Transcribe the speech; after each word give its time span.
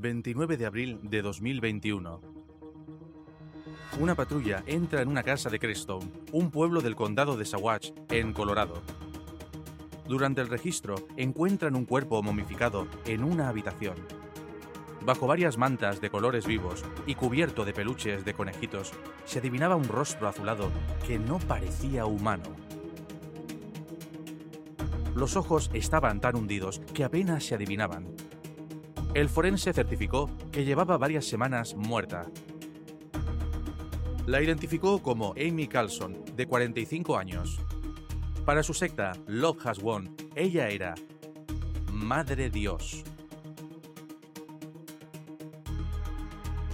29 0.00 0.56
de 0.56 0.64
abril 0.64 1.00
de 1.02 1.22
2021. 1.22 2.20
Una 3.98 4.14
patrulla 4.14 4.62
entra 4.64 5.02
en 5.02 5.08
una 5.08 5.24
casa 5.24 5.50
de 5.50 5.58
Crestone, 5.58 6.08
un 6.30 6.52
pueblo 6.52 6.80
del 6.82 6.94
condado 6.94 7.36
de 7.36 7.44
Saguache, 7.44 7.92
en 8.08 8.32
Colorado. 8.32 8.80
Durante 10.06 10.40
el 10.40 10.46
registro 10.46 10.94
encuentran 11.16 11.74
un 11.74 11.84
cuerpo 11.84 12.22
momificado 12.22 12.86
en 13.06 13.24
una 13.24 13.48
habitación. 13.48 13.96
Bajo 15.04 15.26
varias 15.26 15.58
mantas 15.58 16.00
de 16.00 16.10
colores 16.10 16.46
vivos 16.46 16.84
y 17.04 17.16
cubierto 17.16 17.64
de 17.64 17.72
peluches 17.72 18.24
de 18.24 18.34
conejitos, 18.34 18.92
se 19.24 19.40
adivinaba 19.40 19.74
un 19.74 19.88
rostro 19.88 20.28
azulado 20.28 20.70
que 21.08 21.18
no 21.18 21.40
parecía 21.40 22.06
humano. 22.06 22.54
Los 25.16 25.34
ojos 25.34 25.72
estaban 25.74 26.20
tan 26.20 26.36
hundidos 26.36 26.80
que 26.94 27.02
apenas 27.02 27.42
se 27.42 27.56
adivinaban, 27.56 28.06
el 29.14 29.28
forense 29.28 29.72
certificó 29.72 30.30
que 30.52 30.64
llevaba 30.64 30.98
varias 30.98 31.24
semanas 31.24 31.74
muerta. 31.74 32.26
La 34.26 34.42
identificó 34.42 35.02
como 35.02 35.32
Amy 35.32 35.66
Carlson, 35.66 36.24
de 36.36 36.46
45 36.46 37.16
años. 37.16 37.58
Para 38.44 38.62
su 38.62 38.74
secta, 38.74 39.12
Love 39.26 39.66
Has 39.66 39.78
Won, 39.78 40.14
ella 40.34 40.68
era 40.68 40.94
Madre 41.92 42.50
Dios. 42.50 43.04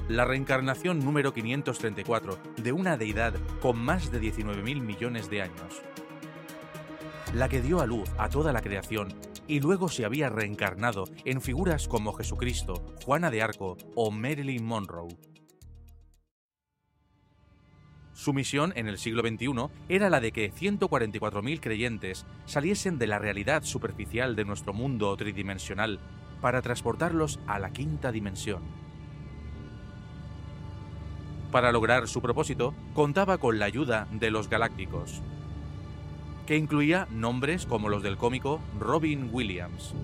La 0.09 0.25
reencarnación 0.25 0.99
número 0.99 1.33
534 1.33 2.39
de 2.59 2.73
una 2.73 2.97
deidad 2.97 3.35
con 3.63 3.79
más 3.79 4.11
de 4.11 4.21
19.000 4.21 4.83
millones 4.83 5.31
de 5.31 5.43
años. 5.43 5.83
La 7.33 7.49
que 7.49 7.63
dio 7.63 7.81
a 7.81 7.87
luz 7.87 8.11
a 8.19 8.29
toda 8.29 8.53
la 8.53 8.61
creación 8.61 9.09
y 9.47 9.61
luego 9.61 9.89
se 9.89 10.05
había 10.05 10.29
reencarnado 10.29 11.05
en 11.25 11.41
figuras 11.41 11.89
como 11.89 12.13
Jesucristo, 12.13 12.95
Juana 13.05 13.31
de 13.31 13.43
Arco 13.43 13.77
o 13.95 14.11
Marilyn 14.11 14.65
Monroe. 14.65 15.17
Su 18.15 18.33
misión 18.33 18.73
en 18.77 18.87
el 18.87 18.99
siglo 18.99 19.23
XXI 19.23 19.69
era 19.89 20.09
la 20.09 20.21
de 20.21 20.31
que 20.31 20.53
144.000 20.53 21.61
creyentes 21.61 22.25
saliesen 22.47 22.97
de 22.97 23.09
la 23.09 23.19
realidad 23.19 23.65
superficial 23.65 24.37
de 24.37 24.45
nuestro 24.45 24.73
mundo 24.73 25.17
tridimensional 25.17 25.99
para 26.41 26.63
transportarlos 26.63 27.41
a 27.47 27.59
la 27.59 27.73
quinta 27.73 28.13
dimensión. 28.13 28.63
Para 31.51 31.73
lograr 31.73 32.07
su 32.09 32.21
propósito, 32.21 32.75
contaba 32.95 33.39
con 33.39 33.59
la 33.59 33.67
ayuda 33.67 34.09
de 34.13 34.31
los 34.31 34.49
galácticos, 34.49 35.23
que 36.47 36.57
incluía 36.57 37.09
nombres 37.11 37.67
como 37.67 37.89
los 37.89 38.03
del 38.03 38.17
cómico 38.17 38.61
Robin 38.79 39.31
Williams. 39.33 39.95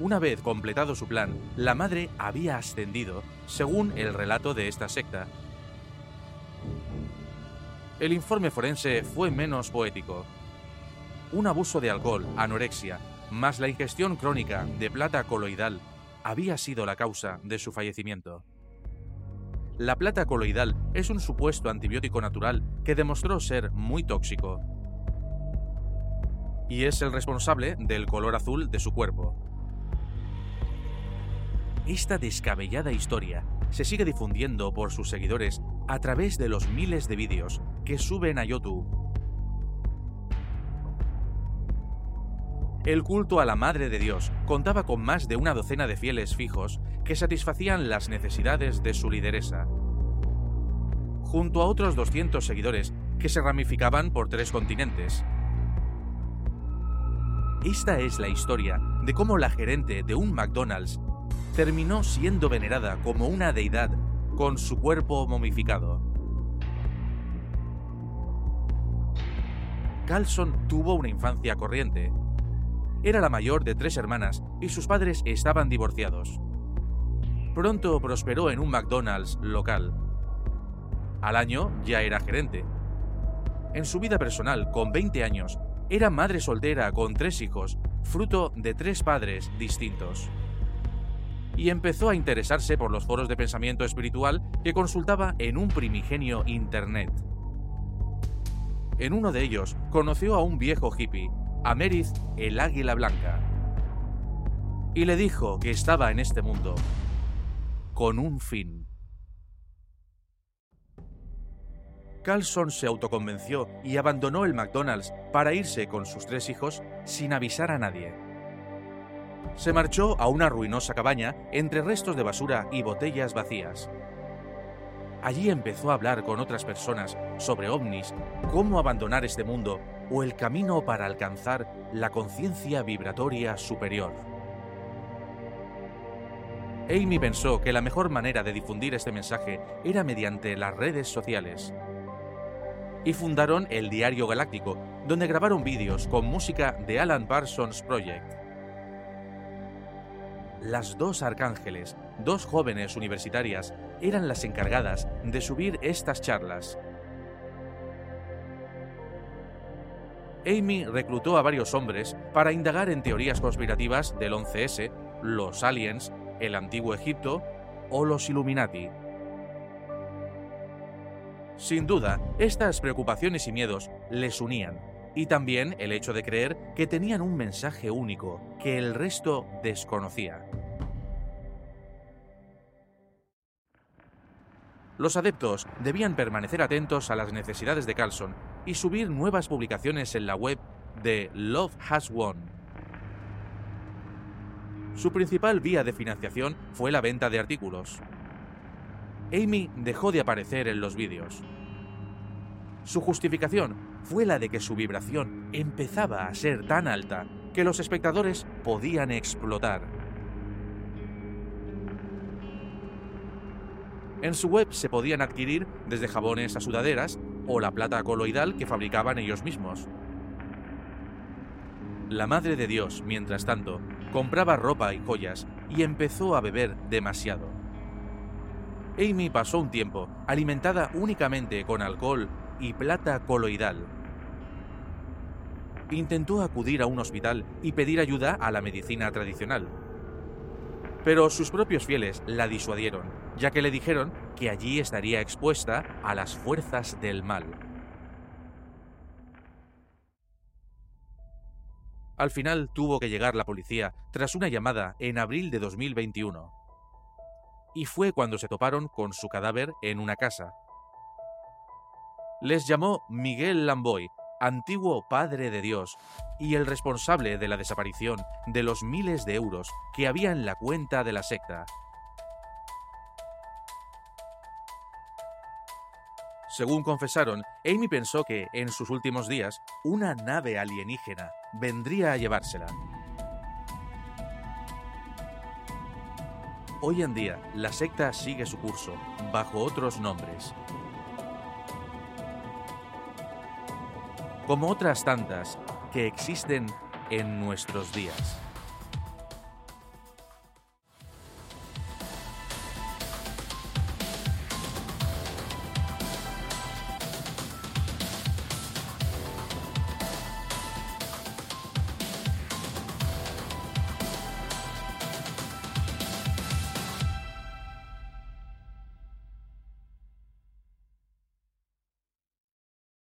Una 0.00 0.18
vez 0.18 0.40
completado 0.40 0.94
su 0.94 1.06
plan, 1.06 1.38
la 1.56 1.74
madre 1.74 2.10
había 2.18 2.56
ascendido, 2.56 3.22
según 3.46 3.92
el 3.96 4.14
relato 4.14 4.54
de 4.54 4.66
esta 4.66 4.88
secta. 4.88 5.28
El 8.00 8.12
informe 8.12 8.50
forense 8.50 9.04
fue 9.04 9.30
menos 9.30 9.70
poético. 9.70 10.26
Un 11.30 11.46
abuso 11.46 11.80
de 11.80 11.90
alcohol, 11.90 12.26
anorexia, 12.36 12.98
más 13.30 13.60
la 13.60 13.68
ingestión 13.68 14.16
crónica 14.16 14.66
de 14.78 14.90
plata 14.90 15.22
coloidal 15.24 15.80
había 16.24 16.58
sido 16.58 16.84
la 16.84 16.96
causa 16.96 17.38
de 17.44 17.58
su 17.58 17.72
fallecimiento. 17.72 18.42
La 19.78 19.96
plata 19.96 20.26
coloidal 20.26 20.76
es 20.92 21.08
un 21.08 21.18
supuesto 21.18 21.70
antibiótico 21.70 22.20
natural 22.20 22.62
que 22.84 22.94
demostró 22.94 23.40
ser 23.40 23.70
muy 23.70 24.04
tóxico 24.04 24.60
y 26.68 26.84
es 26.84 27.00
el 27.02 27.12
responsable 27.12 27.76
del 27.78 28.06
color 28.06 28.34
azul 28.34 28.70
de 28.70 28.78
su 28.78 28.92
cuerpo. 28.92 29.34
Esta 31.86 32.18
descabellada 32.18 32.92
historia 32.92 33.44
se 33.70 33.84
sigue 33.84 34.04
difundiendo 34.04 34.72
por 34.72 34.92
sus 34.92 35.08
seguidores 35.08 35.62
a 35.88 35.98
través 35.98 36.38
de 36.38 36.48
los 36.48 36.68
miles 36.68 37.08
de 37.08 37.16
vídeos 37.16 37.62
que 37.84 37.98
suben 37.98 38.38
a 38.38 38.44
YouTube. 38.44 38.86
El 42.84 43.02
culto 43.02 43.40
a 43.40 43.46
la 43.46 43.56
Madre 43.56 43.88
de 43.88 43.98
Dios 43.98 44.32
contaba 44.44 44.84
con 44.84 45.00
más 45.00 45.28
de 45.28 45.36
una 45.36 45.54
docena 45.54 45.86
de 45.86 45.96
fieles 45.96 46.36
fijos 46.36 46.80
que 47.04 47.16
satisfacían 47.16 47.88
las 47.88 48.08
necesidades 48.08 48.82
de 48.82 48.94
su 48.94 49.10
lideresa, 49.10 49.66
junto 51.24 51.62
a 51.62 51.66
otros 51.66 51.96
200 51.96 52.44
seguidores 52.44 52.94
que 53.18 53.28
se 53.28 53.40
ramificaban 53.40 54.10
por 54.10 54.28
tres 54.28 54.52
continentes, 54.52 55.24
esta 57.64 58.00
es 58.00 58.18
la 58.18 58.26
historia 58.26 58.80
de 59.04 59.14
cómo 59.14 59.38
la 59.38 59.48
gerente 59.48 60.02
de 60.02 60.16
un 60.16 60.34
McDonald's 60.34 60.98
terminó 61.54 62.02
siendo 62.02 62.48
venerada 62.48 62.96
como 63.04 63.28
una 63.28 63.52
deidad 63.52 63.90
con 64.36 64.58
su 64.58 64.80
cuerpo 64.80 65.28
momificado. 65.28 66.00
Carlson 70.06 70.66
tuvo 70.66 70.94
una 70.94 71.08
infancia 71.08 71.54
corriente. 71.54 72.12
Era 73.04 73.20
la 73.20 73.28
mayor 73.28 73.62
de 73.62 73.76
tres 73.76 73.96
hermanas 73.96 74.42
y 74.60 74.68
sus 74.68 74.88
padres 74.88 75.22
estaban 75.24 75.68
divorciados. 75.68 76.41
Pronto 77.54 78.00
prosperó 78.00 78.50
en 78.50 78.60
un 78.60 78.70
McDonald's 78.70 79.38
local. 79.42 79.92
Al 81.20 81.36
año 81.36 81.70
ya 81.84 82.00
era 82.00 82.18
gerente. 82.18 82.64
En 83.74 83.84
su 83.84 84.00
vida 84.00 84.18
personal, 84.18 84.70
con 84.70 84.90
20 84.90 85.22
años, 85.22 85.58
era 85.90 86.08
madre 86.08 86.40
soltera 86.40 86.90
con 86.92 87.12
tres 87.12 87.42
hijos, 87.42 87.76
fruto 88.04 88.54
de 88.56 88.72
tres 88.72 89.02
padres 89.02 89.50
distintos. 89.58 90.30
Y 91.54 91.68
empezó 91.68 92.08
a 92.08 92.14
interesarse 92.14 92.78
por 92.78 92.90
los 92.90 93.04
foros 93.04 93.28
de 93.28 93.36
pensamiento 93.36 93.84
espiritual 93.84 94.42
que 94.64 94.72
consultaba 94.72 95.34
en 95.38 95.58
un 95.58 95.68
primigenio 95.68 96.44
Internet. 96.46 97.12
En 98.98 99.12
uno 99.12 99.30
de 99.30 99.42
ellos 99.42 99.76
conoció 99.90 100.36
a 100.36 100.42
un 100.42 100.58
viejo 100.58 100.90
hippie, 100.96 101.30
a 101.64 101.74
Merith 101.74 102.16
el 102.38 102.58
Águila 102.58 102.94
Blanca, 102.94 103.40
y 104.94 105.04
le 105.04 105.16
dijo 105.16 105.58
que 105.58 105.70
estaba 105.70 106.10
en 106.10 106.18
este 106.18 106.40
mundo 106.40 106.74
con 107.92 108.18
un 108.18 108.40
fin. 108.40 108.86
Carlson 112.22 112.70
se 112.70 112.86
autoconvenció 112.86 113.68
y 113.82 113.96
abandonó 113.96 114.44
el 114.44 114.54
McDonald's 114.54 115.12
para 115.32 115.52
irse 115.52 115.88
con 115.88 116.06
sus 116.06 116.24
tres 116.24 116.48
hijos 116.48 116.82
sin 117.04 117.32
avisar 117.32 117.70
a 117.70 117.78
nadie. 117.78 118.14
Se 119.56 119.72
marchó 119.72 120.18
a 120.20 120.28
una 120.28 120.48
ruinosa 120.48 120.94
cabaña 120.94 121.36
entre 121.52 121.82
restos 121.82 122.16
de 122.16 122.22
basura 122.22 122.68
y 122.72 122.82
botellas 122.82 123.34
vacías. 123.34 123.90
Allí 125.20 125.50
empezó 125.50 125.90
a 125.90 125.94
hablar 125.94 126.24
con 126.24 126.40
otras 126.40 126.64
personas 126.64 127.18
sobre 127.38 127.68
ovnis, 127.68 128.14
cómo 128.50 128.78
abandonar 128.78 129.24
este 129.24 129.44
mundo 129.44 129.80
o 130.10 130.22
el 130.22 130.34
camino 130.34 130.84
para 130.84 131.06
alcanzar 131.06 131.90
la 131.92 132.10
conciencia 132.10 132.82
vibratoria 132.82 133.56
superior. 133.56 134.31
Amy 136.90 137.18
pensó 137.18 137.60
que 137.60 137.72
la 137.72 137.80
mejor 137.80 138.10
manera 138.10 138.42
de 138.42 138.52
difundir 138.52 138.94
este 138.94 139.12
mensaje 139.12 139.60
era 139.84 140.04
mediante 140.04 140.56
las 140.56 140.76
redes 140.76 141.08
sociales 141.08 141.72
y 143.04 143.12
fundaron 143.12 143.66
el 143.70 143.88
Diario 143.90 144.26
Galáctico, 144.26 144.78
donde 145.06 145.26
grabaron 145.26 145.64
vídeos 145.64 146.06
con 146.08 146.24
música 146.24 146.76
de 146.86 147.00
Alan 147.00 147.26
Parsons 147.26 147.82
Project. 147.82 148.34
Las 150.60 150.96
dos 150.96 151.22
arcángeles, 151.22 151.96
dos 152.18 152.44
jóvenes 152.44 152.96
universitarias, 152.96 153.74
eran 154.00 154.28
las 154.28 154.44
encargadas 154.44 155.08
de 155.24 155.40
subir 155.40 155.78
estas 155.82 156.20
charlas. 156.20 156.78
Amy 160.46 160.84
reclutó 160.84 161.36
a 161.36 161.42
varios 161.42 161.74
hombres 161.74 162.16
para 162.32 162.52
indagar 162.52 162.90
en 162.90 163.02
teorías 163.02 163.40
conspirativas 163.40 164.16
del 164.18 164.32
11S, 164.34 164.92
los 165.22 165.62
aliens, 165.62 166.12
el 166.42 166.54
antiguo 166.54 166.94
Egipto 166.94 167.42
o 167.90 168.04
los 168.04 168.28
Illuminati. 168.28 168.90
Sin 171.56 171.86
duda, 171.86 172.20
estas 172.38 172.80
preocupaciones 172.80 173.46
y 173.46 173.52
miedos 173.52 173.90
les 174.10 174.40
unían, 174.40 174.80
y 175.14 175.26
también 175.26 175.76
el 175.78 175.92
hecho 175.92 176.12
de 176.12 176.22
creer 176.22 176.56
que 176.74 176.86
tenían 176.86 177.20
un 177.20 177.36
mensaje 177.36 177.90
único 177.90 178.40
que 178.60 178.78
el 178.78 178.94
resto 178.94 179.46
desconocía. 179.62 180.44
Los 184.98 185.16
adeptos 185.16 185.66
debían 185.80 186.16
permanecer 186.16 186.62
atentos 186.62 187.10
a 187.10 187.16
las 187.16 187.32
necesidades 187.32 187.86
de 187.86 187.94
Carlson 187.94 188.34
y 188.66 188.74
subir 188.74 189.10
nuevas 189.10 189.48
publicaciones 189.48 190.14
en 190.14 190.26
la 190.26 190.36
web 190.36 190.58
de 191.02 191.30
Love 191.34 191.74
Has 191.88 192.10
Won. 192.10 192.51
Su 194.94 195.10
principal 195.10 195.60
vía 195.60 195.84
de 195.84 195.92
financiación 195.92 196.56
fue 196.74 196.92
la 196.92 197.00
venta 197.00 197.30
de 197.30 197.38
artículos. 197.38 198.00
Amy 199.32 199.70
dejó 199.76 200.12
de 200.12 200.20
aparecer 200.20 200.68
en 200.68 200.80
los 200.80 200.94
vídeos. 200.94 201.42
Su 202.84 203.00
justificación 203.00 203.76
fue 204.02 204.26
la 204.26 204.38
de 204.38 204.48
que 204.48 204.60
su 204.60 204.74
vibración 204.74 205.48
empezaba 205.52 206.26
a 206.26 206.34
ser 206.34 206.66
tan 206.66 206.88
alta 206.88 207.26
que 207.54 207.64
los 207.64 207.80
espectadores 207.80 208.46
podían 208.62 209.10
explotar. 209.10 209.82
En 214.20 214.34
su 214.34 214.48
web 214.48 214.68
se 214.72 214.88
podían 214.88 215.22
adquirir 215.22 215.66
desde 215.88 216.08
jabones 216.08 216.54
a 216.56 216.60
sudaderas 216.60 217.18
o 217.46 217.60
la 217.60 217.72
plata 217.72 218.02
coloidal 218.02 218.56
que 218.56 218.66
fabricaban 218.66 219.18
ellos 219.18 219.42
mismos. 219.42 219.88
La 222.12 222.26
Madre 222.26 222.56
de 222.56 222.66
Dios, 222.66 223.02
mientras 223.06 223.46
tanto, 223.46 223.80
compraba 224.12 224.58
ropa 224.58 224.92
y 224.92 224.98
joyas 224.98 225.46
y 225.70 225.82
empezó 225.82 226.36
a 226.36 226.42
beber 226.42 226.76
demasiado. 226.90 227.48
Amy 228.98 229.30
pasó 229.30 229.58
un 229.58 229.70
tiempo 229.70 230.10
alimentada 230.26 230.90
únicamente 230.92 231.64
con 231.64 231.80
alcohol 231.80 232.28
y 232.60 232.74
plata 232.74 233.20
coloidal. 233.20 233.86
Intentó 235.90 236.42
acudir 236.42 236.82
a 236.82 236.86
un 236.86 236.98
hospital 236.98 237.46
y 237.62 237.72
pedir 237.72 237.98
ayuda 237.98 238.34
a 238.34 238.50
la 238.50 238.60
medicina 238.60 239.10
tradicional. 239.10 239.66
Pero 241.06 241.30
sus 241.30 241.50
propios 241.50 241.86
fieles 241.86 242.22
la 242.26 242.46
disuadieron, 242.46 243.04
ya 243.38 243.50
que 243.52 243.62
le 243.62 243.70
dijeron 243.70 244.12
que 244.36 244.50
allí 244.50 244.80
estaría 244.80 245.22
expuesta 245.22 245.86
a 246.02 246.14
las 246.14 246.36
fuerzas 246.36 247.00
del 247.00 247.22
mal. 247.22 247.46
Al 252.22 252.30
final 252.30 252.70
tuvo 252.72 253.00
que 253.00 253.08
llegar 253.08 253.34
la 253.34 253.44
policía 253.44 253.94
tras 254.12 254.36
una 254.36 254.46
llamada 254.46 254.94
en 255.00 255.18
abril 255.18 255.50
de 255.50 255.58
2021. 255.58 256.52
Y 257.74 257.84
fue 257.86 258.12
cuando 258.12 258.38
se 258.38 258.46
toparon 258.46 258.86
con 258.86 259.12
su 259.12 259.26
cadáver 259.26 259.72
en 259.82 259.98
una 259.98 260.14
casa, 260.14 260.54
les 262.40 262.68
llamó 262.68 263.04
Miguel 263.08 263.66
Lamboy, 263.66 264.08
antiguo 264.38 265.08
Padre 265.10 265.50
de 265.50 265.62
Dios, 265.62 265.96
y 266.38 266.54
el 266.54 266.64
responsable 266.64 267.38
de 267.38 267.48
la 267.48 267.56
desaparición 267.56 268.22
de 268.46 268.62
los 268.62 268.84
miles 268.84 269.24
de 269.24 269.34
euros 269.34 269.68
que 269.92 270.06
había 270.06 270.30
en 270.30 270.46
la 270.46 270.54
cuenta 270.54 271.02
de 271.02 271.12
la 271.12 271.24
secta. 271.24 271.66
Según 276.52 276.82
confesaron, 276.82 277.42
Amy 277.64 277.88
pensó 277.88 278.24
que, 278.24 278.46
en 278.52 278.68
sus 278.68 278.90
últimos 278.90 279.26
días, 279.26 279.62
una 279.84 280.14
nave 280.14 280.58
alienígena 280.58 281.30
vendría 281.54 282.12
a 282.12 282.18
llevársela. 282.18 282.66
Hoy 286.82 287.02
en 287.02 287.14
día, 287.14 287.40
la 287.54 287.72
secta 287.72 288.12
sigue 288.12 288.44
su 288.44 288.58
curso, 288.58 288.92
bajo 289.32 289.60
otros 289.60 289.98
nombres, 289.98 290.52
como 294.46 294.68
otras 294.68 295.04
tantas 295.04 295.58
que 295.90 296.06
existen 296.06 296.66
en 297.08 297.40
nuestros 297.40 297.94
días. 297.94 298.38